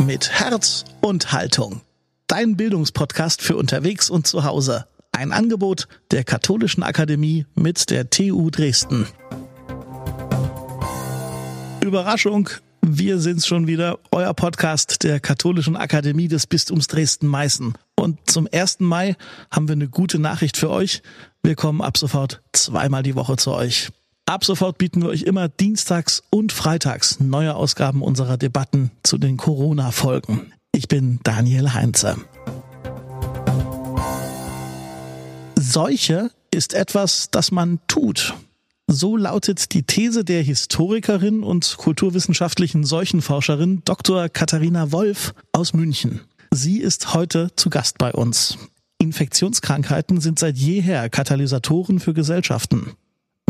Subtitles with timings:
[0.00, 1.82] mit Herz und Haltung.
[2.26, 4.86] Dein Bildungspodcast für unterwegs und zu Hause.
[5.12, 9.06] Ein Angebot der Katholischen Akademie mit der TU Dresden.
[11.82, 12.48] Überraschung,
[12.80, 17.74] wir sind's schon wieder, euer Podcast der Katholischen Akademie des Bistums Dresden-Meißen.
[17.94, 18.80] Und zum 1.
[18.80, 19.16] Mai
[19.50, 21.02] haben wir eine gute Nachricht für euch.
[21.42, 23.90] Wir kommen ab sofort zweimal die Woche zu euch.
[24.30, 29.36] Ab sofort bieten wir euch immer dienstags und freitags neue Ausgaben unserer Debatten zu den
[29.36, 30.52] Corona-Folgen.
[30.70, 32.16] Ich bin Daniel Heinze.
[35.58, 38.34] Seuche ist etwas, das man tut.
[38.86, 44.28] So lautet die These der Historikerin und kulturwissenschaftlichen Seuchenforscherin Dr.
[44.28, 46.20] Katharina Wolf aus München.
[46.52, 48.58] Sie ist heute zu Gast bei uns.
[48.98, 52.92] Infektionskrankheiten sind seit jeher Katalysatoren für Gesellschaften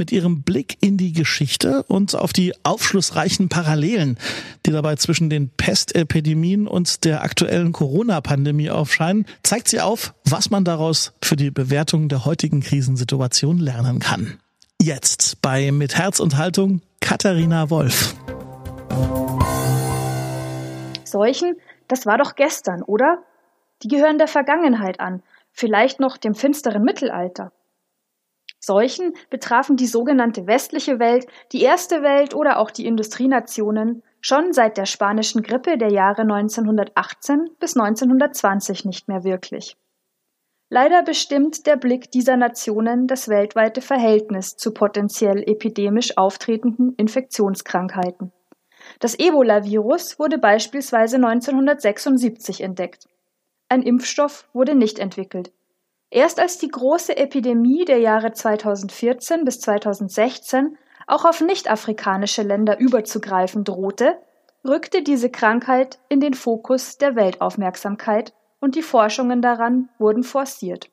[0.00, 4.18] mit ihrem Blick in die Geschichte und auf die aufschlussreichen Parallelen,
[4.64, 10.64] die dabei zwischen den Pestepidemien und der aktuellen Corona-Pandemie aufscheinen, zeigt sie auf, was man
[10.64, 14.40] daraus für die Bewertung der heutigen Krisensituation lernen kann.
[14.80, 18.14] Jetzt bei Mit Herz und Haltung Katharina Wolf.
[21.04, 21.56] Seuchen,
[21.88, 23.22] das war doch gestern, oder?
[23.82, 27.52] Die gehören der Vergangenheit an, vielleicht noch dem finsteren Mittelalter.
[28.60, 34.76] Seuchen betrafen die sogenannte westliche Welt, die erste Welt oder auch die Industrienationen schon seit
[34.76, 39.76] der spanischen Grippe der Jahre 1918 bis 1920 nicht mehr wirklich.
[40.68, 48.30] Leider bestimmt der Blick dieser Nationen das weltweite Verhältnis zu potenziell epidemisch auftretenden Infektionskrankheiten.
[49.00, 53.08] Das Ebola-Virus wurde beispielsweise 1976 entdeckt.
[53.68, 55.50] Ein Impfstoff wurde nicht entwickelt.
[56.10, 63.62] Erst als die große Epidemie der Jahre 2014 bis 2016 auch auf nicht-afrikanische Länder überzugreifen
[63.62, 64.18] drohte,
[64.64, 70.90] rückte diese Krankheit in den Fokus der Weltaufmerksamkeit und die Forschungen daran wurden forciert.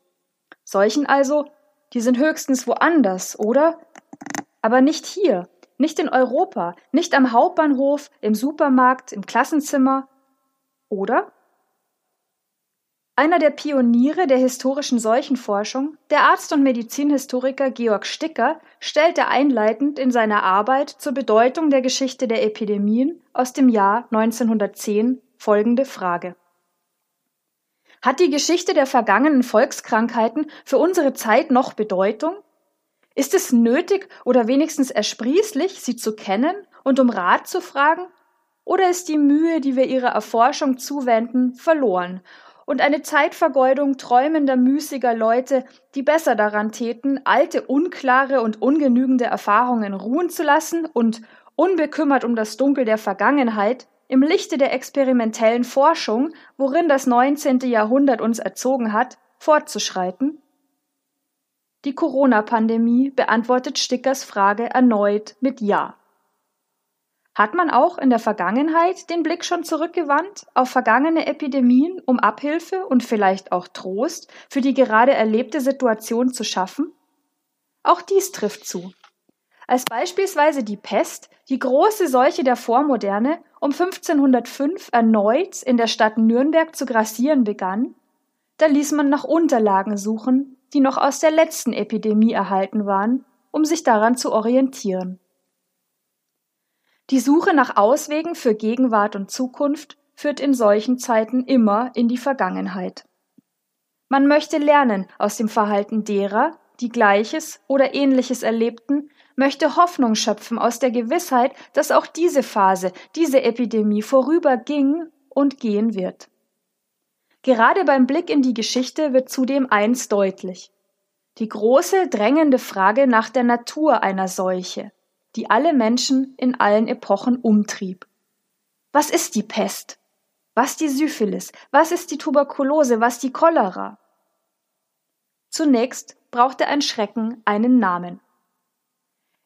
[0.64, 1.46] Solchen also,
[1.94, 3.80] die sind höchstens woanders, oder?
[4.62, 5.48] Aber nicht hier,
[5.78, 10.08] nicht in Europa, nicht am Hauptbahnhof, im Supermarkt, im Klassenzimmer,
[10.90, 11.32] oder?
[13.20, 20.12] Einer der Pioniere der historischen Seuchenforschung, der Arzt und Medizinhistoriker Georg Sticker, stellte einleitend in
[20.12, 26.36] seiner Arbeit zur Bedeutung der Geschichte der Epidemien aus dem Jahr 1910 folgende Frage.
[28.04, 32.36] Hat die Geschichte der vergangenen Volkskrankheiten für unsere Zeit noch Bedeutung?
[33.16, 38.06] Ist es nötig oder wenigstens ersprießlich, sie zu kennen und um Rat zu fragen?
[38.64, 42.22] Oder ist die Mühe, die wir ihrer Erforschung zuwenden, verloren
[42.68, 45.64] und eine Zeitvergeudung träumender, müßiger Leute,
[45.96, 51.22] die besser daran täten, alte, unklare und ungenügende Erfahrungen ruhen zu lassen und,
[51.56, 57.60] unbekümmert um das Dunkel der Vergangenheit, im Lichte der experimentellen Forschung, worin das 19.
[57.60, 60.42] Jahrhundert uns erzogen hat, fortzuschreiten?
[61.86, 65.96] Die Corona-Pandemie beantwortet Stickers Frage erneut mit Ja.
[67.38, 72.88] Hat man auch in der Vergangenheit den Blick schon zurückgewandt auf vergangene Epidemien, um Abhilfe
[72.88, 76.92] und vielleicht auch Trost für die gerade erlebte Situation zu schaffen?
[77.84, 78.92] Auch dies trifft zu.
[79.68, 86.18] Als beispielsweise die Pest, die große Seuche der Vormoderne, um 1505 erneut in der Stadt
[86.18, 87.94] Nürnberg zu grassieren begann,
[88.58, 93.64] da ließ man nach Unterlagen suchen, die noch aus der letzten Epidemie erhalten waren, um
[93.64, 95.20] sich daran zu orientieren.
[97.10, 102.18] Die Suche nach Auswegen für Gegenwart und Zukunft führt in solchen Zeiten immer in die
[102.18, 103.06] Vergangenheit.
[104.10, 110.60] Man möchte lernen aus dem Verhalten derer, die Gleiches oder Ähnliches erlebten, möchte Hoffnung schöpfen
[110.60, 116.30] aus der Gewissheit, dass auch diese Phase, diese Epidemie vorüberging und gehen wird.
[117.42, 120.72] Gerade beim Blick in die Geschichte wird zudem eins deutlich.
[121.38, 124.92] Die große, drängende Frage nach der Natur einer Seuche
[125.38, 128.08] die alle Menschen in allen Epochen umtrieb.
[128.92, 130.00] Was ist die Pest?
[130.56, 131.52] Was die Syphilis?
[131.70, 133.00] Was ist die Tuberkulose?
[133.00, 134.00] Was die Cholera?
[135.50, 138.20] Zunächst brauchte ein Schrecken einen Namen.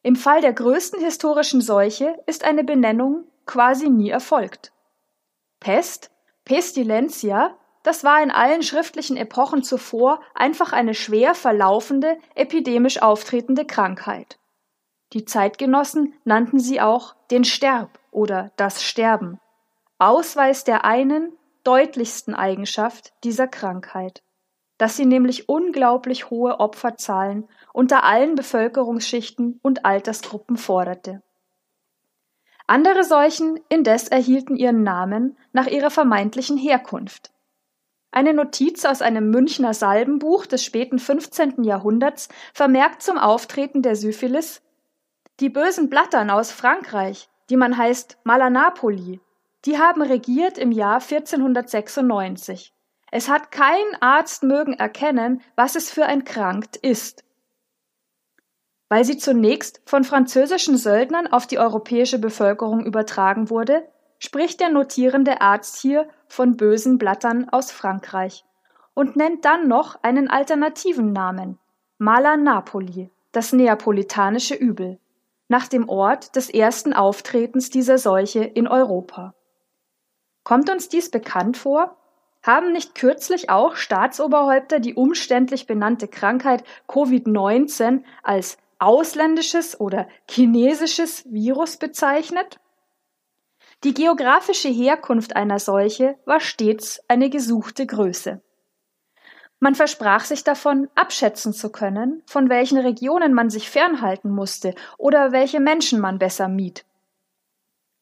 [0.02, 4.72] Im Fall der größten historischen Seuche ist eine Benennung quasi nie erfolgt.
[5.60, 6.10] Pest,
[6.44, 14.38] Pestilentia, das war in allen schriftlichen Epochen zuvor einfach eine schwer verlaufende, epidemisch auftretende Krankheit.
[15.12, 19.38] Die Zeitgenossen nannten sie auch den Sterb oder das Sterben,
[19.98, 21.32] Ausweis der einen,
[21.64, 24.22] deutlichsten Eigenschaft dieser Krankheit,
[24.78, 31.22] dass sie nämlich unglaublich hohe Opferzahlen unter allen Bevölkerungsschichten und Altersgruppen forderte.
[32.66, 37.32] Andere Seuchen indes erhielten ihren Namen nach ihrer vermeintlichen Herkunft.
[38.10, 41.64] Eine Notiz aus einem Münchner Salbenbuch des späten 15.
[41.64, 44.62] Jahrhunderts vermerkt zum Auftreten der Syphilis
[45.42, 49.20] Die bösen Blattern aus Frankreich, die man heißt Malanapoli,
[49.66, 52.72] die haben regiert im Jahr 1496.
[53.10, 57.24] Es hat kein Arzt mögen erkennen, was es für ein Krankt ist
[58.92, 65.40] weil sie zunächst von französischen Söldnern auf die europäische Bevölkerung übertragen wurde, spricht der notierende
[65.40, 68.44] Arzt hier von bösen Blattern aus Frankreich
[68.92, 71.58] und nennt dann noch einen alternativen Namen
[71.96, 74.98] Mala Napoli, das neapolitanische Übel,
[75.52, 79.34] nach dem Ort des ersten Auftretens dieser Seuche in Europa.
[80.44, 81.98] Kommt uns dies bekannt vor?
[82.42, 91.76] Haben nicht kürzlich auch Staatsoberhäupter die umständlich benannte Krankheit Covid-19 als ausländisches oder chinesisches Virus
[91.76, 92.58] bezeichnet?
[93.84, 98.40] Die geografische Herkunft einer Seuche war stets eine gesuchte Größe.
[99.62, 105.30] Man versprach sich davon, abschätzen zu können, von welchen Regionen man sich fernhalten musste oder
[105.30, 106.84] welche Menschen man besser mied.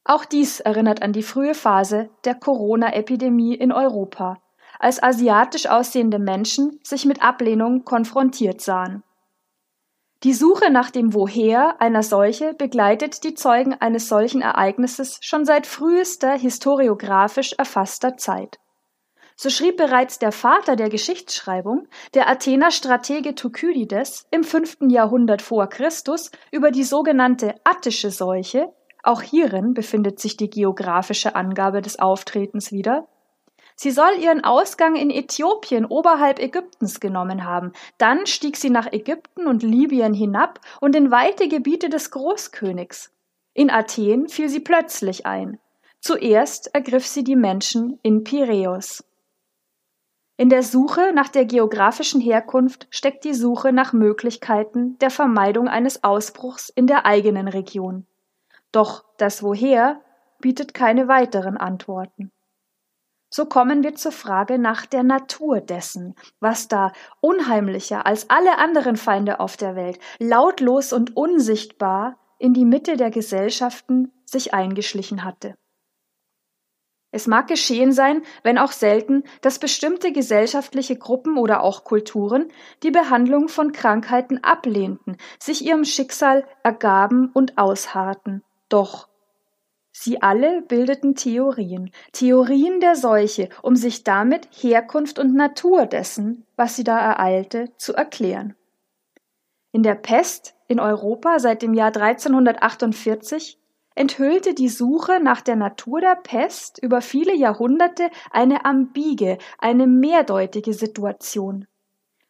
[0.02, 4.38] Auch dies erinnert an die frühe Phase der Corona-Epidemie in Europa,
[4.78, 9.02] als asiatisch aussehende Menschen sich mit Ablehnung konfrontiert sahen.
[10.22, 15.66] Die Suche nach dem Woher einer Seuche begleitet die Zeugen eines solchen Ereignisses schon seit
[15.66, 18.58] frühester historiographisch erfasster Zeit.
[19.42, 25.66] So schrieb bereits der Vater der Geschichtsschreibung, der Athener Stratege Thukydides, im fünften Jahrhundert vor
[25.66, 28.70] Christus über die sogenannte attische Seuche,
[29.02, 33.08] auch hierin befindet sich die geografische Angabe des Auftretens wieder,
[33.76, 37.72] Sie soll ihren Ausgang in Äthiopien oberhalb Ägyptens genommen haben.
[37.96, 43.10] Dann stieg sie nach Ägypten und Libyen hinab und in weite Gebiete des Großkönigs.
[43.54, 45.58] In Athen fiel sie plötzlich ein.
[45.98, 49.02] Zuerst ergriff sie die Menschen in Piräus.
[50.40, 56.02] In der Suche nach der geografischen Herkunft steckt die Suche nach Möglichkeiten der Vermeidung eines
[56.02, 58.06] Ausbruchs in der eigenen Region.
[58.72, 60.00] Doch das Woher
[60.38, 62.32] bietet keine weiteren Antworten.
[63.28, 68.96] So kommen wir zur Frage nach der Natur dessen, was da unheimlicher als alle anderen
[68.96, 75.58] Feinde auf der Welt, lautlos und unsichtbar in die Mitte der Gesellschaften sich eingeschlichen hatte.
[77.12, 82.52] Es mag geschehen sein, wenn auch selten, dass bestimmte gesellschaftliche Gruppen oder auch Kulturen
[82.82, 88.44] die Behandlung von Krankheiten ablehnten, sich ihrem Schicksal ergaben und ausharrten.
[88.68, 89.10] Doch
[89.92, 96.76] Sie alle bildeten Theorien, Theorien der Seuche, um sich damit Herkunft und Natur dessen, was
[96.76, 98.54] sie da ereilte, zu erklären.
[99.72, 103.59] In der Pest in Europa seit dem Jahr 1348
[104.00, 110.72] enthüllte die Suche nach der Natur der Pest über viele Jahrhunderte eine ambige, eine mehrdeutige
[110.72, 111.66] Situation.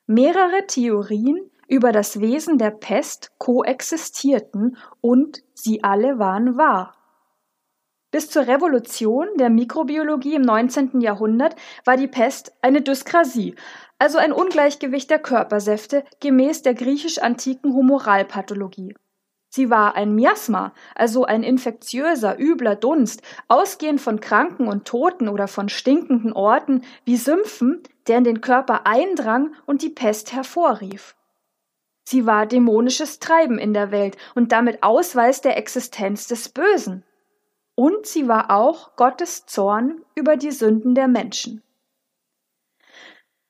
[0.09, 6.97] Mehrere Theorien über das Wesen der Pest koexistierten und sie alle waren wahr.
[8.11, 11.01] Bis zur Revolution der Mikrobiologie im 19.
[11.01, 13.55] Jahrhundert war die Pest eine Dyskrasie,
[13.97, 18.97] also ein Ungleichgewicht der Körpersäfte gemäß der griechisch-antiken Humoralpathologie.
[19.51, 25.49] Sie war ein Miasma, also ein infektiöser, übler Dunst, ausgehend von Kranken und Toten oder
[25.49, 31.17] von stinkenden Orten wie Sümpfen, der in den Körper eindrang und die Pest hervorrief.
[32.05, 37.05] Sie war dämonisches Treiben in der Welt und damit Ausweis der Existenz des Bösen
[37.81, 41.63] und sie war auch Gottes Zorn über die Sünden der Menschen.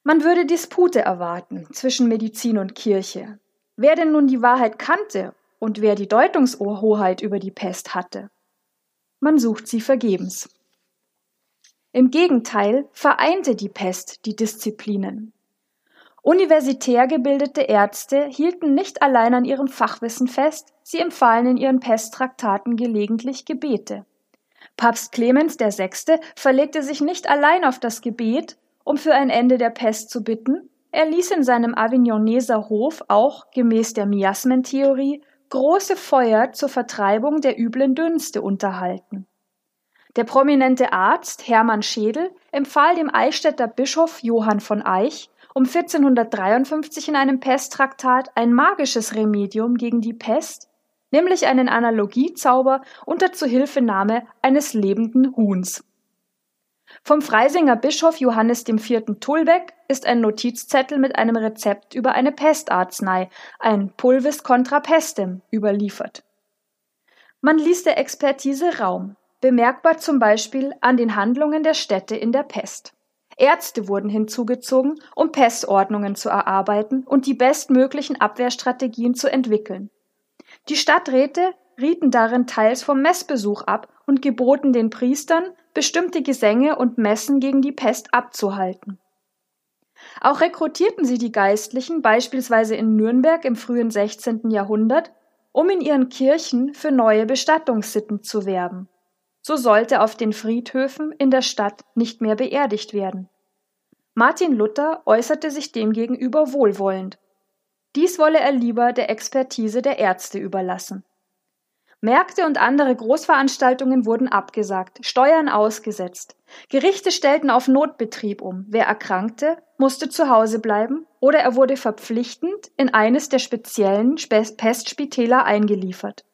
[0.05, 3.41] Man würde Dispute erwarten zwischen Medizin und Kirche.
[3.75, 8.31] Wer denn nun die Wahrheit kannte und wer die Deutungshoheit über die Pest hatte?
[9.21, 10.49] Man sucht sie vergebens.
[11.93, 15.33] Im Gegenteil vereinte die Pest die Disziplinen.
[16.23, 22.77] Universitär gebildete Ärzte hielten nicht allein an ihrem Fachwissen fest, sie empfahlen in ihren Pesttraktaten
[22.77, 24.05] gelegentlich Gebete.
[24.77, 26.19] Papst Clemens VI.
[26.37, 30.71] verlegte sich nicht allein auf das Gebet, um für ein Ende der Pest zu bitten,
[30.93, 37.59] er ließ in seinem Avignoneser Hof auch gemäß der Miasmentheorie große Feuer zur Vertreibung der
[37.59, 39.27] üblen Dünste unterhalten.
[40.17, 47.17] Der prominente Arzt Hermann Schädel empfahl dem Eichstätter Bischof Johann von Eich um 1453 in
[47.17, 50.69] einem Pesttraktat ein magisches Remedium gegen die Pest,
[51.11, 55.85] nämlich einen Analogiezauber unter Zuhilfenahme eines lebenden Huhns.
[57.03, 59.03] Vom Freisinger Bischof Johannes IV.
[59.21, 66.23] Tulbeck ist ein Notizzettel mit einem Rezept über eine Pestarznei, ein Pulvis contra pestem, überliefert.
[67.41, 72.43] Man ließ der Expertise Raum, bemerkbar zum Beispiel an den Handlungen der Städte in der
[72.43, 72.93] Pest.
[73.39, 79.89] Ärzte wurden hinzugezogen, um Pestordnungen zu erarbeiten und die bestmöglichen Abwehrstrategien zu entwickeln.
[80.69, 86.99] Die Stadträte rieten darin teils vom Messbesuch ab und geboten den Priestern, bestimmte Gesänge und
[86.99, 88.99] Messen gegen die Pest abzuhalten.
[90.21, 94.51] Auch rekrutierten sie die Geistlichen beispielsweise in Nürnberg im frühen 16.
[94.51, 95.13] Jahrhundert,
[95.53, 98.89] um in ihren Kirchen für neue Bestattungssitten zu werben.
[99.43, 103.29] So sollte auf den Friedhöfen in der Stadt nicht mehr beerdigt werden.
[104.15, 107.19] Martin Luther äußerte sich demgegenüber wohlwollend.
[107.97, 111.05] Dies wolle er lieber der Expertise der Ärzte überlassen.
[112.03, 116.37] Märkte und andere Großveranstaltungen wurden abgesagt, Steuern ausgesetzt.
[116.71, 118.65] Gerichte stellten auf Notbetrieb um.
[118.69, 125.45] Wer erkrankte, musste zu Hause bleiben oder er wurde verpflichtend in eines der speziellen Pestspitäler
[125.45, 126.25] eingeliefert.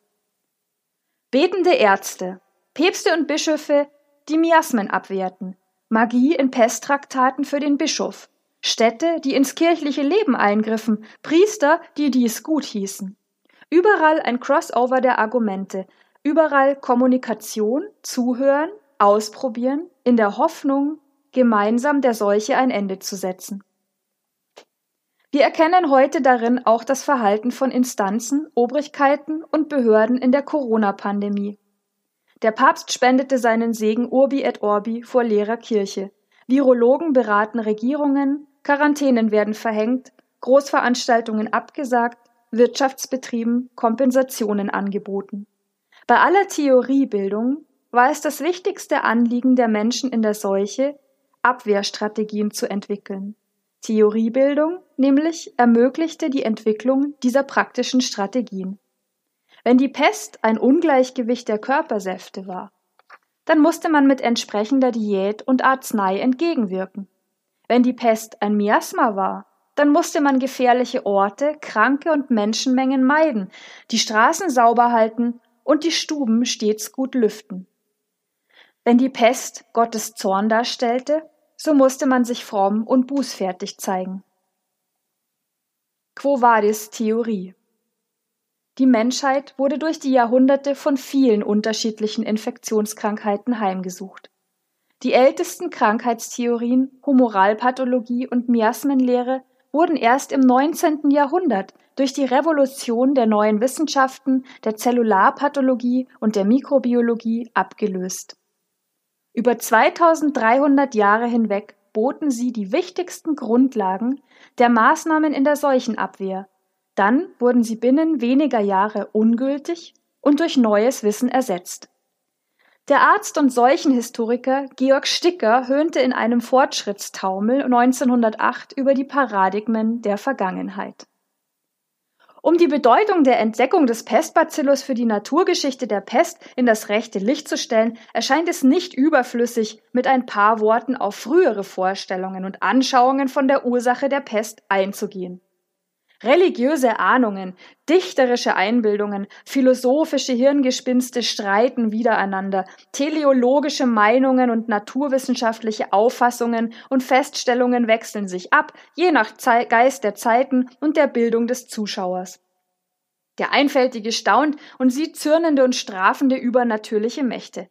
[1.32, 2.40] Betende Ärzte
[2.74, 3.88] Päpste und Bischöfe,
[4.28, 5.56] die Miasmen abwehrten,
[5.88, 8.28] Magie in Pesttraktaten für den Bischof,
[8.60, 13.16] Städte, die ins kirchliche Leben eingriffen, Priester, die dies gut hießen.
[13.70, 15.86] Überall ein Crossover der Argumente,
[16.22, 20.98] überall Kommunikation, Zuhören, Ausprobieren, in der Hoffnung,
[21.32, 23.62] gemeinsam der Seuche ein Ende zu setzen.
[25.32, 31.58] Wir erkennen heute darin auch das Verhalten von Instanzen, Obrigkeiten und Behörden in der Corona-Pandemie.
[32.42, 36.10] Der Papst spendete seinen Segen Urbi et Orbi vor leerer Kirche.
[36.46, 42.25] Virologen beraten Regierungen, Quarantänen werden verhängt, Großveranstaltungen abgesagt,
[42.56, 45.46] Wirtschaftsbetrieben Kompensationen angeboten.
[46.06, 50.98] Bei aller Theoriebildung war es das wichtigste Anliegen der Menschen in der Seuche,
[51.42, 53.36] Abwehrstrategien zu entwickeln.
[53.82, 58.78] Theoriebildung nämlich ermöglichte die Entwicklung dieser praktischen Strategien.
[59.62, 62.72] Wenn die Pest ein Ungleichgewicht der Körpersäfte war,
[63.44, 67.08] dann musste man mit entsprechender Diät und Arznei entgegenwirken.
[67.68, 69.46] Wenn die Pest ein Miasma war,
[69.76, 73.50] dann musste man gefährliche Orte, Kranke und Menschenmengen meiden,
[73.90, 77.66] die Straßen sauber halten und die Stuben stets gut lüften.
[78.84, 81.22] Wenn die Pest Gottes Zorn darstellte,
[81.56, 84.24] so musste man sich fromm und bußfertig zeigen.
[86.14, 87.54] Quo vadis Theorie
[88.78, 94.30] die Menschheit wurde durch die Jahrhunderte von vielen unterschiedlichen Infektionskrankheiten heimgesucht.
[95.02, 99.42] Die ältesten Krankheitstheorien, Humoralpathologie und Miasmenlehre
[99.76, 101.10] wurden erst im 19.
[101.10, 108.38] Jahrhundert durch die Revolution der neuen Wissenschaften, der Zellularpathologie und der Mikrobiologie abgelöst.
[109.34, 114.22] Über 2300 Jahre hinweg boten sie die wichtigsten Grundlagen
[114.56, 116.48] der Maßnahmen in der Seuchenabwehr,
[116.94, 119.92] dann wurden sie binnen weniger Jahre ungültig
[120.22, 121.90] und durch neues Wissen ersetzt.
[122.88, 130.18] Der Arzt und Seuchenhistoriker Georg Sticker höhnte in einem Fortschrittstaumel 1908 über die Paradigmen der
[130.18, 131.08] Vergangenheit.
[132.42, 137.18] Um die Bedeutung der Entdeckung des Pestbacillus für die Naturgeschichte der Pest in das rechte
[137.18, 142.62] Licht zu stellen, erscheint es nicht überflüssig, mit ein paar Worten auf frühere Vorstellungen und
[142.62, 145.40] Anschauungen von der Ursache der Pest einzugehen.
[146.22, 147.56] Religiöse Ahnungen,
[147.88, 158.52] dichterische Einbildungen, philosophische Hirngespinste streiten wiedereinander, teleologische Meinungen und naturwissenschaftliche Auffassungen und Feststellungen wechseln sich
[158.52, 159.34] ab, je nach
[159.68, 162.40] Geist der Zeiten und der Bildung des Zuschauers.
[163.38, 167.68] Der Einfältige staunt und sieht zürnende und strafende übernatürliche Mächte.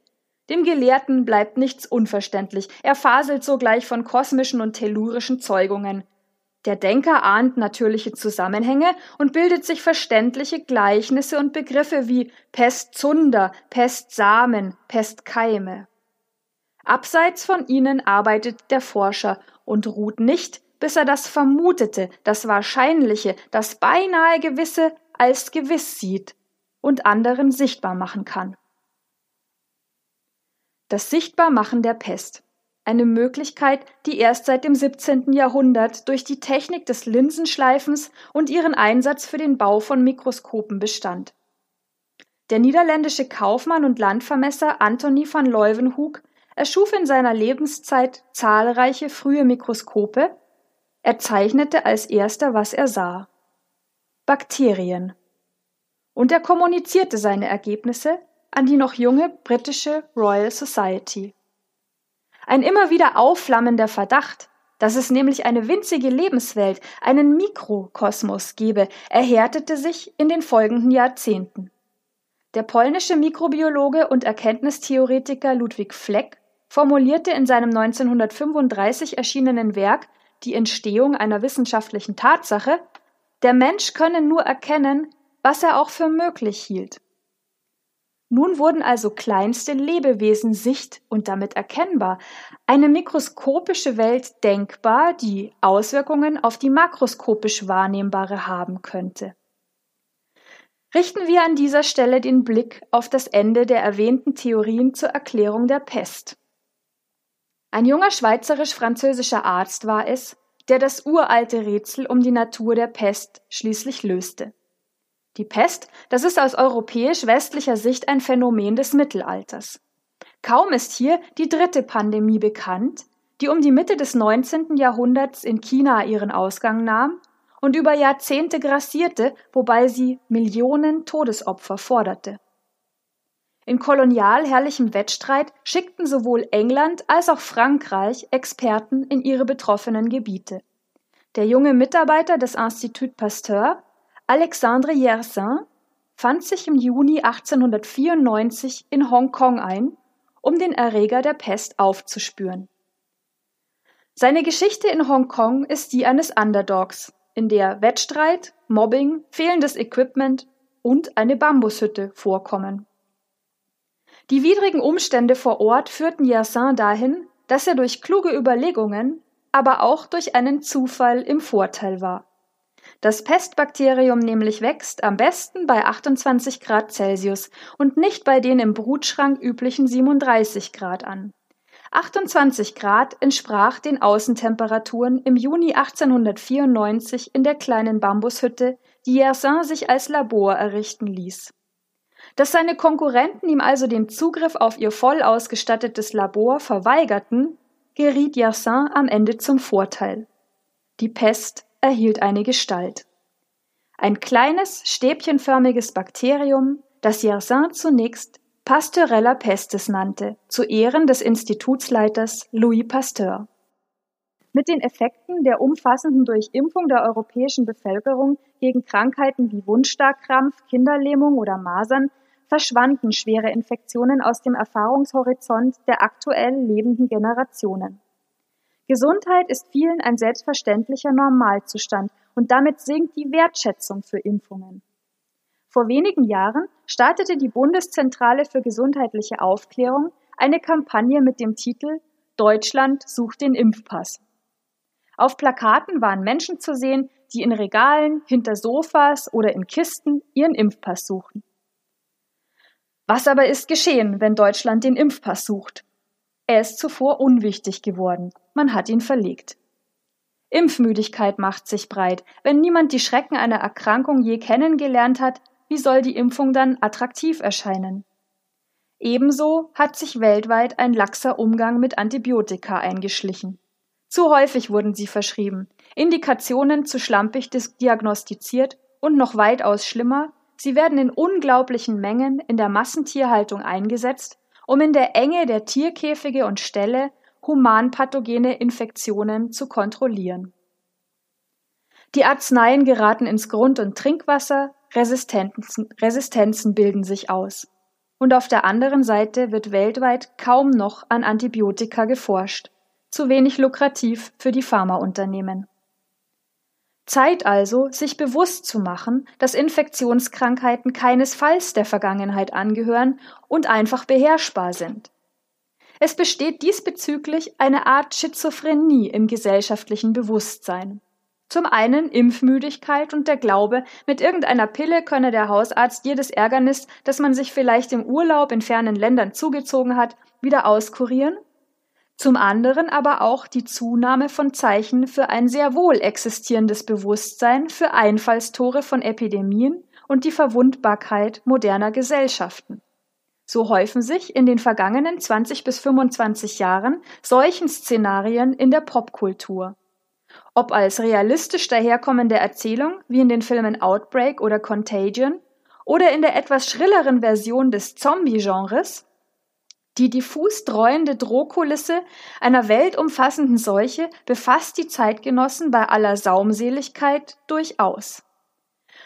[0.51, 6.03] Dem Gelehrten bleibt nichts unverständlich, er faselt sogleich von kosmischen und tellurischen Zeugungen.
[6.65, 14.75] Der Denker ahnt natürliche Zusammenhänge und bildet sich verständliche Gleichnisse und Begriffe wie Pestzunder, Pestsamen,
[14.87, 15.87] Pestkeime.
[16.83, 23.35] Abseits von ihnen arbeitet der Forscher und ruht nicht, bis er das Vermutete, das Wahrscheinliche,
[23.51, 26.35] das beinahe Gewisse als gewiss sieht
[26.81, 28.57] und anderen sichtbar machen kann.
[30.89, 32.44] Das Sichtbarmachen der Pest
[32.85, 35.33] eine Möglichkeit, die erst seit dem 17.
[35.33, 41.33] Jahrhundert durch die Technik des Linsenschleifens und ihren Einsatz für den Bau von Mikroskopen bestand.
[42.51, 46.21] Der niederländische Kaufmann und Landvermesser Anthony van Leeuwenhoek
[46.55, 50.37] erschuf in seiner Lebenszeit zahlreiche frühe Mikroskope.
[51.01, 53.27] Er zeichnete als erster, was er sah.
[54.25, 55.13] Bakterien.
[56.13, 58.19] Und er kommunizierte seine Ergebnisse
[58.51, 61.34] an die noch junge britische Royal Society.
[62.47, 64.49] Ein immer wieder aufflammender Verdacht,
[64.79, 71.71] dass es nämlich eine winzige Lebenswelt, einen Mikrokosmos gebe, erhärtete sich in den folgenden Jahrzehnten.
[72.53, 76.37] Der polnische Mikrobiologe und Erkenntnistheoretiker Ludwig Fleck
[76.67, 80.07] formulierte in seinem 1935 erschienenen Werk
[80.43, 82.79] Die Entstehung einer wissenschaftlichen Tatsache,
[83.43, 85.09] der Mensch könne nur erkennen,
[85.41, 87.01] was er auch für möglich hielt.
[88.35, 92.19] Nun wurden also kleinste Lebewesen sicht und damit erkennbar,
[92.67, 99.37] eine mikroskopische Welt denkbar, die Auswirkungen auf die makroskopisch wahrnehmbare haben könnte.
[100.93, 105.67] Richten wir an dieser Stelle den Blick auf das Ende der erwähnten Theorien zur Erklärung
[105.67, 106.37] der Pest.
[107.71, 110.35] Ein junger schweizerisch-französischer Arzt war es,
[110.67, 114.53] der das uralte Rätsel um die Natur der Pest schließlich löste.
[115.37, 119.81] Die Pest, das ist aus europäisch-westlicher Sicht ein Phänomen des Mittelalters.
[120.41, 123.05] Kaum ist hier die dritte Pandemie bekannt,
[123.41, 124.77] die um die Mitte des 19.
[124.77, 127.19] Jahrhunderts in China ihren Ausgang nahm
[127.61, 132.39] und über Jahrzehnte grassierte, wobei sie Millionen Todesopfer forderte.
[133.65, 140.61] In kolonial herrlichem Wettstreit schickten sowohl England als auch Frankreich Experten in ihre betroffenen Gebiete.
[141.35, 143.81] Der junge Mitarbeiter des Institut Pasteur
[144.27, 145.59] Alexandre Yersin
[146.15, 149.95] fand sich im Juni 1894 in Hongkong ein,
[150.41, 152.67] um den Erreger der Pest aufzuspüren.
[154.15, 160.47] Seine Geschichte in Hongkong ist die eines Underdogs, in der Wettstreit, Mobbing, fehlendes Equipment
[160.81, 162.87] und eine Bambushütte vorkommen.
[164.31, 170.07] Die widrigen Umstände vor Ort führten Yersin dahin, dass er durch kluge Überlegungen, aber auch
[170.07, 172.25] durch einen Zufall im Vorteil war.
[173.05, 178.73] Das Pestbakterium nämlich wächst am besten bei 28 Grad Celsius und nicht bei den im
[178.73, 181.31] Brutschrank üblichen 37 Grad an.
[181.91, 189.87] 28 Grad entsprach den Außentemperaturen im Juni 1894 in der kleinen Bambushütte, die Yersin sich
[189.87, 191.53] als Labor errichten ließ.
[192.35, 197.59] Dass seine Konkurrenten ihm also den Zugriff auf ihr voll ausgestattetes Labor verweigerten,
[197.93, 200.25] geriet Yersin am Ende zum Vorteil.
[200.99, 203.05] Die Pest erhielt eine Gestalt.
[203.97, 212.87] Ein kleines, stäbchenförmiges Bakterium, das Yersin zunächst Pasteurella pestis nannte, zu Ehren des Institutsleiters Louis
[212.87, 213.47] Pasteur.
[214.53, 221.57] Mit den Effekten der umfassenden Durchimpfung der europäischen Bevölkerung gegen Krankheiten wie Wundstarkrampf, Kinderlähmung oder
[221.57, 222.09] Masern
[222.47, 228.01] verschwanden schwere Infektionen aus dem Erfahrungshorizont der aktuell lebenden Generationen.
[228.87, 234.83] Gesundheit ist vielen ein selbstverständlicher Normalzustand und damit sinkt die Wertschätzung für Impfungen.
[235.69, 241.99] Vor wenigen Jahren startete die Bundeszentrale für gesundheitliche Aufklärung eine Kampagne mit dem Titel
[242.37, 244.19] Deutschland sucht den Impfpass.
[245.17, 250.53] Auf Plakaten waren Menschen zu sehen, die in Regalen, hinter Sofas oder in Kisten ihren
[250.53, 251.43] Impfpass suchten.
[253.07, 255.84] Was aber ist geschehen, wenn Deutschland den Impfpass sucht?
[256.47, 258.31] Er ist zuvor unwichtig geworden.
[258.53, 259.57] Man hat ihn verlegt.
[260.49, 262.23] Impfmüdigkeit macht sich breit.
[262.43, 267.41] Wenn niemand die Schrecken einer Erkrankung je kennengelernt hat, wie soll die Impfung dann attraktiv
[267.41, 268.05] erscheinen?
[268.99, 273.59] Ebenso hat sich weltweit ein laxer Umgang mit Antibiotika eingeschlichen.
[274.07, 280.97] Zu häufig wurden sie verschrieben, Indikationen zu schlampig diagnostiziert und noch weitaus schlimmer, sie werden
[280.97, 287.11] in unglaublichen Mengen in der Massentierhaltung eingesetzt um in der Enge der Tierkäfige und Ställe
[287.45, 290.53] humanpathogene Infektionen zu kontrollieren.
[292.15, 297.67] Die Arzneien geraten ins Grund- und Trinkwasser, Resistenzen, Resistenzen bilden sich aus.
[298.17, 302.71] Und auf der anderen Seite wird weltweit kaum noch an Antibiotika geforscht,
[303.11, 305.67] zu wenig lukrativ für die Pharmaunternehmen.
[307.05, 314.73] Zeit also, sich bewusst zu machen, dass Infektionskrankheiten keinesfalls der Vergangenheit angehören und einfach beherrschbar
[314.73, 315.11] sind.
[315.99, 320.99] Es besteht diesbezüglich eine Art Schizophrenie im gesellschaftlichen Bewusstsein.
[321.47, 327.19] Zum einen Impfmüdigkeit und der Glaube, mit irgendeiner Pille könne der Hausarzt jedes Ärgernis, das
[327.19, 331.37] man sich vielleicht im Urlaub in fernen Ländern zugezogen hat, wieder auskurieren
[332.17, 337.93] zum anderen aber auch die Zunahme von Zeichen für ein sehr wohl existierendes Bewusstsein für
[337.93, 342.81] Einfallstore von Epidemien und die Verwundbarkeit moderner Gesellschaften.
[343.45, 349.75] So häufen sich in den vergangenen 20 bis 25 Jahren solchen Szenarien in der Popkultur.
[350.55, 355.39] Ob als realistisch daherkommende Erzählung wie in den Filmen Outbreak oder Contagion
[355.85, 359.05] oder in der etwas schrilleren Version des Zombie-Genres,
[359.97, 362.01] die diffus dreuende Drohkulisse
[362.41, 368.23] einer weltumfassenden Seuche befasst die Zeitgenossen bei aller Saumseligkeit durchaus.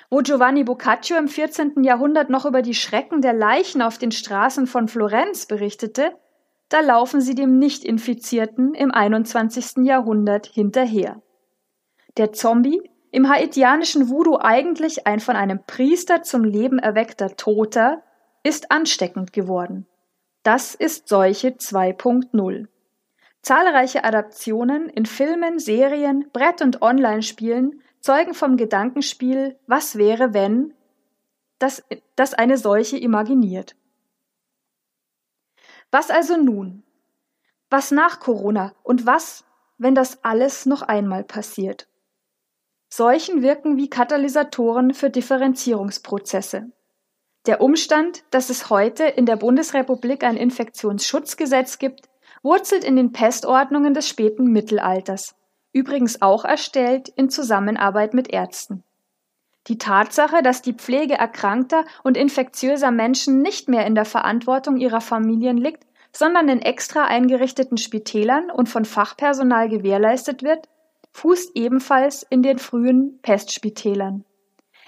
[0.09, 1.83] Wo Giovanni Boccaccio im 14.
[1.83, 6.15] Jahrhundert noch über die Schrecken der Leichen auf den Straßen von Florenz berichtete,
[6.69, 9.85] da laufen sie dem Nicht-Infizierten im 21.
[9.85, 11.21] Jahrhundert hinterher.
[12.17, 18.03] Der Zombie, im haitianischen Voodoo eigentlich ein von einem Priester zum Leben erweckter Toter,
[18.43, 19.87] ist ansteckend geworden.
[20.43, 22.67] Das ist Seuche 2.0.
[23.41, 30.73] Zahlreiche Adaptionen in Filmen, Serien, Brett- und Online-Spielen zeugen vom Gedankenspiel Was wäre, wenn,
[31.59, 31.83] das,
[32.15, 33.75] das eine Seuche imaginiert.
[35.91, 36.83] Was also nun?
[37.69, 39.43] Was nach Corona und was,
[39.77, 41.87] wenn das alles noch einmal passiert?
[42.89, 46.71] Seuchen wirken wie Katalysatoren für Differenzierungsprozesse.
[47.49, 52.07] Der Umstand, dass es heute in der Bundesrepublik ein Infektionsschutzgesetz gibt,
[52.43, 55.33] wurzelt in den Pestordnungen des späten Mittelalters,
[55.73, 58.83] übrigens auch erstellt in Zusammenarbeit mit Ärzten.
[59.65, 65.01] Die Tatsache, dass die Pflege erkrankter und infektiöser Menschen nicht mehr in der Verantwortung ihrer
[65.01, 70.69] Familien liegt, sondern in extra eingerichteten Spitälern und von Fachpersonal gewährleistet wird,
[71.13, 74.23] fußt ebenfalls in den frühen Pestspitälern.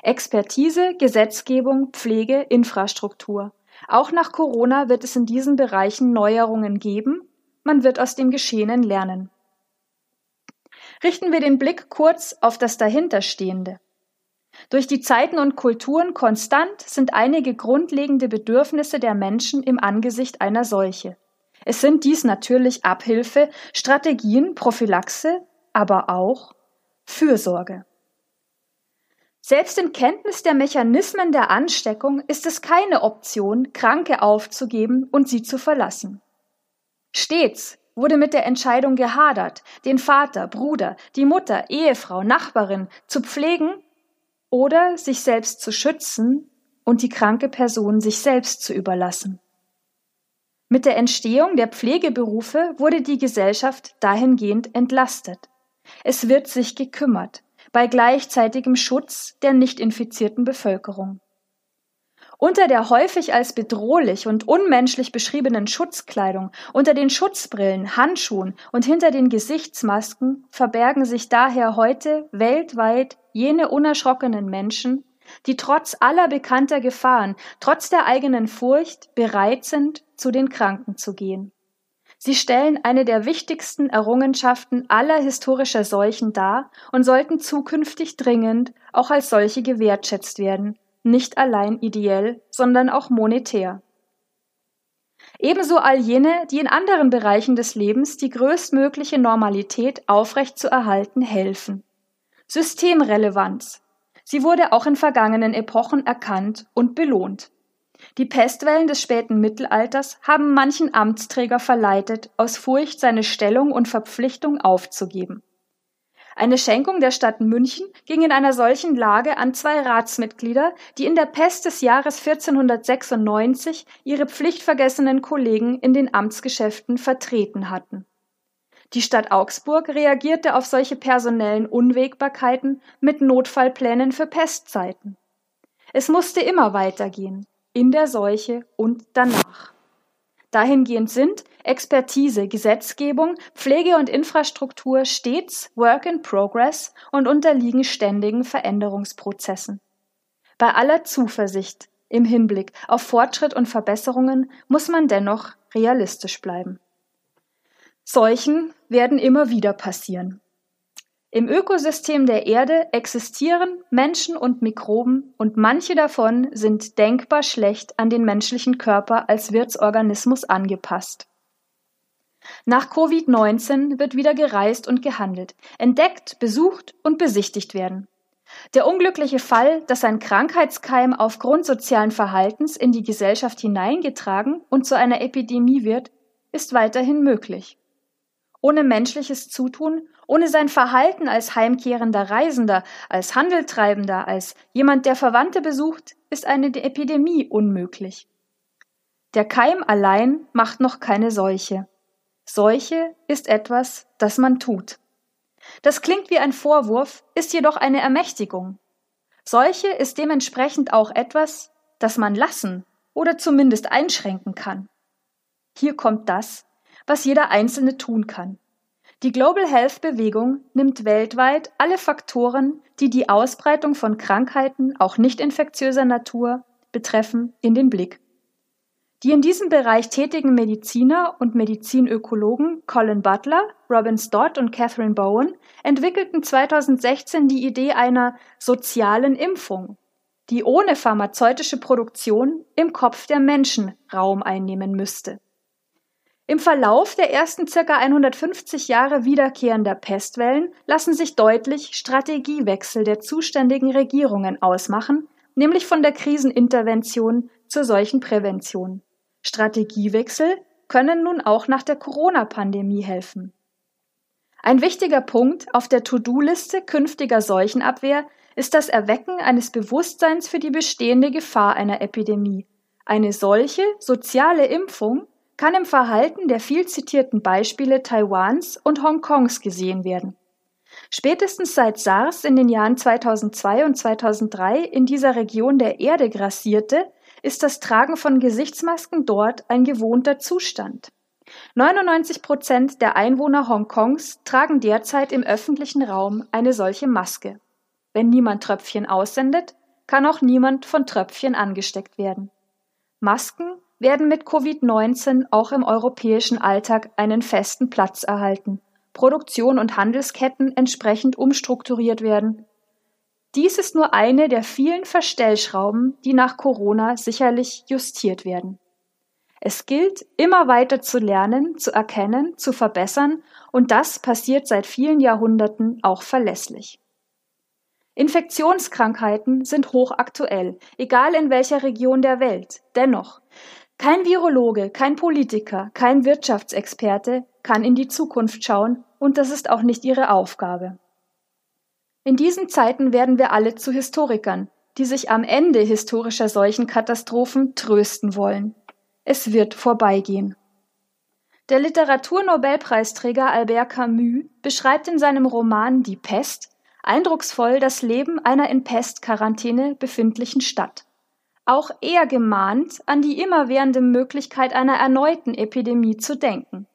[0.04, 3.54] Expertise, Gesetzgebung, Pflege, Infrastruktur.
[3.88, 7.28] Auch nach Corona wird es in diesen Bereichen Neuerungen geben,
[7.64, 9.30] man wird aus dem Geschehenen lernen.
[11.04, 13.80] Richten wir den Blick kurz auf das Dahinterstehende.
[14.70, 20.64] Durch die Zeiten und Kulturen konstant sind einige grundlegende Bedürfnisse der Menschen im Angesicht einer
[20.64, 21.18] Seuche.
[21.64, 25.42] Es sind dies natürlich Abhilfe, Strategien, Prophylaxe,
[25.74, 26.54] aber auch
[27.06, 27.86] Fürsorge.
[29.42, 35.42] Selbst in Kenntnis der Mechanismen der Ansteckung ist es keine Option, Kranke aufzugeben und sie
[35.42, 36.22] zu verlassen.
[37.12, 43.74] Stets wurde mit der Entscheidung gehadert, den Vater, Bruder, die Mutter, Ehefrau, Nachbarin zu pflegen
[44.50, 46.50] oder sich selbst zu schützen
[46.84, 49.40] und die kranke Person sich selbst zu überlassen.
[50.70, 55.50] Mit der Entstehung der Pflegeberufe wurde die Gesellschaft dahingehend entlastet.
[56.04, 61.20] Es wird sich gekümmert, bei gleichzeitigem Schutz der nicht infizierten Bevölkerung.
[62.38, 69.12] Unter der häufig als bedrohlich und unmenschlich beschriebenen Schutzkleidung, unter den Schutzbrillen, Handschuhen und hinter
[69.12, 75.04] den Gesichtsmasken verbergen sich daher heute weltweit jene unerschrockenen Menschen,
[75.46, 81.14] die trotz aller bekannter Gefahren, trotz der eigenen Furcht bereit sind, zu den Kranken zu
[81.14, 81.52] gehen.
[82.24, 89.10] Sie stellen eine der wichtigsten Errungenschaften aller historischer Seuchen dar und sollten zukünftig dringend auch
[89.10, 93.82] als solche gewertschätzt werden, nicht allein ideell, sondern auch monetär.
[95.40, 101.84] Ebenso all jene, die in anderen Bereichen des Lebens die größtmögliche Normalität aufrechtzuerhalten helfen.
[102.46, 103.82] Systemrelevanz.
[104.26, 107.50] Sie wurde auch in vergangenen Epochen erkannt und belohnt.
[108.18, 114.60] Die Pestwellen des späten Mittelalters haben manchen Amtsträger verleitet, aus Furcht seine Stellung und Verpflichtung
[114.60, 115.44] aufzugeben.
[116.36, 121.16] Eine Schenkung der Stadt München ging in einer solchen Lage an zwei Ratsmitglieder, die in
[121.16, 128.06] der Pest des Jahres 1496 ihre pflichtvergessenen Kollegen in den Amtsgeschäften vertreten hatten.
[128.94, 135.18] Die Stadt Augsburg reagierte auf solche personellen Unwägbarkeiten mit Notfallplänen für Pestzeiten.
[135.94, 139.74] Es musste immer weitergehen in der Seuche und danach.
[140.52, 149.80] Dahingehend sind Expertise, Gesetzgebung, Pflege und Infrastruktur stets Work in Progress und unterliegen ständigen Veränderungsprozessen.
[150.58, 156.80] Bei aller Zuversicht im Hinblick auf Fortschritt und Verbesserungen muss man dennoch realistisch bleiben.
[158.04, 160.41] Seuchen werden immer wieder passieren.
[161.34, 168.10] Im Ökosystem der Erde existieren Menschen und Mikroben und manche davon sind denkbar schlecht an
[168.10, 171.30] den menschlichen Körper als Wirtsorganismus angepasst.
[172.66, 178.10] Nach Covid-19 wird wieder gereist und gehandelt, entdeckt, besucht und besichtigt werden.
[178.74, 184.98] Der unglückliche Fall, dass ein Krankheitskeim aufgrund sozialen Verhaltens in die Gesellschaft hineingetragen und zu
[184.98, 186.12] einer Epidemie wird,
[186.52, 187.78] ist weiterhin möglich.
[188.62, 195.62] Ohne menschliches Zutun, ohne sein Verhalten als heimkehrender Reisender, als Handeltreibender, als jemand, der Verwandte
[195.62, 198.28] besucht, ist eine Epidemie unmöglich.
[199.34, 201.88] Der Keim allein macht noch keine Seuche.
[202.46, 205.00] Seuche ist etwas, das man tut.
[205.82, 208.78] Das klingt wie ein Vorwurf, ist jedoch eine Ermächtigung.
[209.46, 214.90] Seuche ist dementsprechend auch etwas, das man lassen oder zumindest einschränken kann.
[215.78, 216.66] Hier kommt das,
[217.08, 218.58] was jeder Einzelne tun kann.
[219.24, 225.40] Die Global Health Bewegung nimmt weltweit alle Faktoren, die die Ausbreitung von Krankheiten, auch nicht
[225.40, 228.20] infektiöser Natur, betreffen, in den Blick.
[229.24, 235.54] Die in diesem Bereich tätigen Mediziner und Medizinökologen Colin Butler, Robin Stott und Catherine Bowen
[235.84, 239.98] entwickelten 2016 die Idee einer sozialen Impfung,
[240.50, 245.40] die ohne pharmazeutische Produktion im Kopf der Menschen Raum einnehmen müsste.
[246.52, 253.96] Im Verlauf der ersten circa 150 Jahre wiederkehrender Pestwellen lassen sich deutlich Strategiewechsel der zuständigen
[253.96, 259.02] Regierungen ausmachen, nämlich von der Krisenintervention zur solchen Prävention.
[259.44, 260.58] Strategiewechsel
[260.90, 263.54] können nun auch nach der Corona-Pandemie helfen.
[264.62, 268.26] Ein wichtiger Punkt auf der To-Do-Liste künftiger Seuchenabwehr
[268.58, 272.68] ist das Erwecken eines Bewusstseins für die bestehende Gefahr einer Epidemie.
[273.06, 275.28] Eine solche soziale Impfung
[275.62, 280.36] kann im Verhalten der viel zitierten Beispiele Taiwans und Hongkongs gesehen werden.
[281.12, 287.12] Spätestens seit SARS in den Jahren 2002 und 2003 in dieser Region der Erde grassierte,
[287.44, 291.10] ist das Tragen von Gesichtsmasken dort ein gewohnter Zustand.
[291.76, 297.60] 99 Prozent der Einwohner Hongkongs tragen derzeit im öffentlichen Raum eine solche Maske.
[298.14, 299.76] Wenn niemand Tröpfchen aussendet,
[300.08, 302.50] kann auch niemand von Tröpfchen angesteckt werden.
[303.20, 308.82] Masken werden mit Covid-19 auch im europäischen Alltag einen festen Platz erhalten,
[309.14, 312.66] Produktion und Handelsketten entsprechend umstrukturiert werden,
[313.54, 318.80] dies ist nur eine der vielen Verstellschrauben, die nach Corona sicherlich justiert werden.
[319.60, 325.20] Es gilt, immer weiter zu lernen, zu erkennen, zu verbessern, und das passiert seit vielen
[325.20, 327.00] Jahrhunderten auch verlässlich.
[328.16, 332.82] Infektionskrankheiten sind hochaktuell, egal in welcher Region der Welt.
[332.96, 333.41] Dennoch,
[334.02, 339.84] kein Virologe, kein Politiker, kein Wirtschaftsexperte kann in die Zukunft schauen, und das ist auch
[339.84, 340.98] nicht ihre Aufgabe.
[342.24, 348.36] In diesen Zeiten werden wir alle zu Historikern, die sich am Ende historischer Seuchenkatastrophen trösten
[348.36, 348.74] wollen.
[349.24, 350.56] Es wird vorbeigehen.
[351.70, 356.72] Der Literaturnobelpreisträger Albert Camus beschreibt in seinem Roman Die Pest
[357.04, 361.06] eindrucksvoll das Leben einer in Pestquarantäne befindlichen Stadt.
[361.66, 366.88] Auch er gemahnt, an die immerwährende Möglichkeit einer erneuten Epidemie zu denken.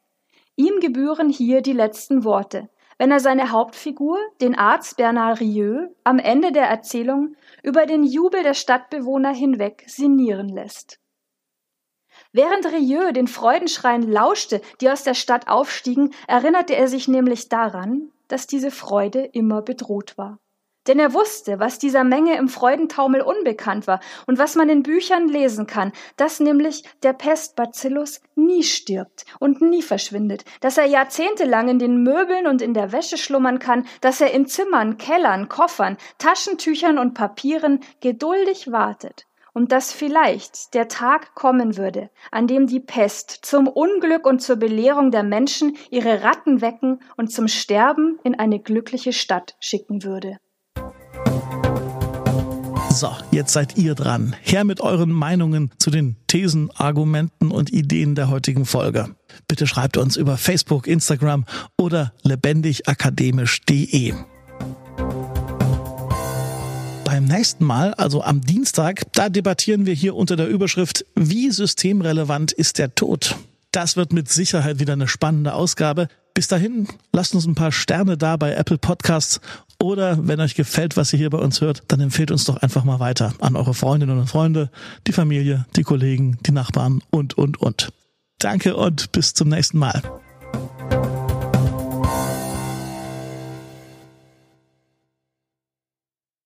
[0.57, 6.18] Ihm gebühren hier die letzten Worte, wenn er seine Hauptfigur, den Arzt Bernard Rieu, am
[6.18, 10.98] Ende der Erzählung über den Jubel der Stadtbewohner hinweg sinnieren lässt.
[12.33, 18.11] Während Rieu den Freudenschreien lauschte, die aus der Stadt aufstiegen, erinnerte er sich nämlich daran,
[18.29, 20.38] dass diese Freude immer bedroht war.
[20.87, 25.29] Denn er wusste, was dieser Menge im Freudentaumel unbekannt war und was man in Büchern
[25.29, 31.79] lesen kann, dass nämlich der Pestbacillus nie stirbt und nie verschwindet, dass er jahrzehntelang in
[31.79, 36.99] den Möbeln und in der Wäsche schlummern kann, dass er in Zimmern, Kellern, Koffern, Taschentüchern
[36.99, 43.31] und Papieren geduldig wartet und dass vielleicht der Tag kommen würde, an dem die Pest
[43.42, 48.61] zum Unglück und zur Belehrung der Menschen ihre Ratten wecken und zum Sterben in eine
[48.61, 50.38] glückliche Stadt schicken würde.
[52.96, 54.35] So, jetzt seid ihr dran.
[54.40, 59.14] Her mit euren Meinungen zu den Thesen, Argumenten und Ideen der heutigen Folge.
[59.48, 61.44] Bitte schreibt uns über Facebook, Instagram
[61.76, 64.14] oder lebendigakademisch.de.
[67.04, 72.52] Beim nächsten Mal, also am Dienstag, da debattieren wir hier unter der Überschrift Wie systemrelevant
[72.52, 73.37] ist der Tod?
[73.72, 76.09] Das wird mit Sicherheit wieder eine spannende Ausgabe.
[76.32, 79.40] Bis dahin, lasst uns ein paar Sterne da bei Apple Podcasts
[79.82, 82.84] oder wenn euch gefällt, was ihr hier bei uns hört, dann empfehlt uns doch einfach
[82.84, 84.70] mal weiter an eure Freundinnen und Freunde,
[85.06, 87.92] die Familie, die Kollegen, die Nachbarn und, und, und.
[88.38, 90.02] Danke und bis zum nächsten Mal.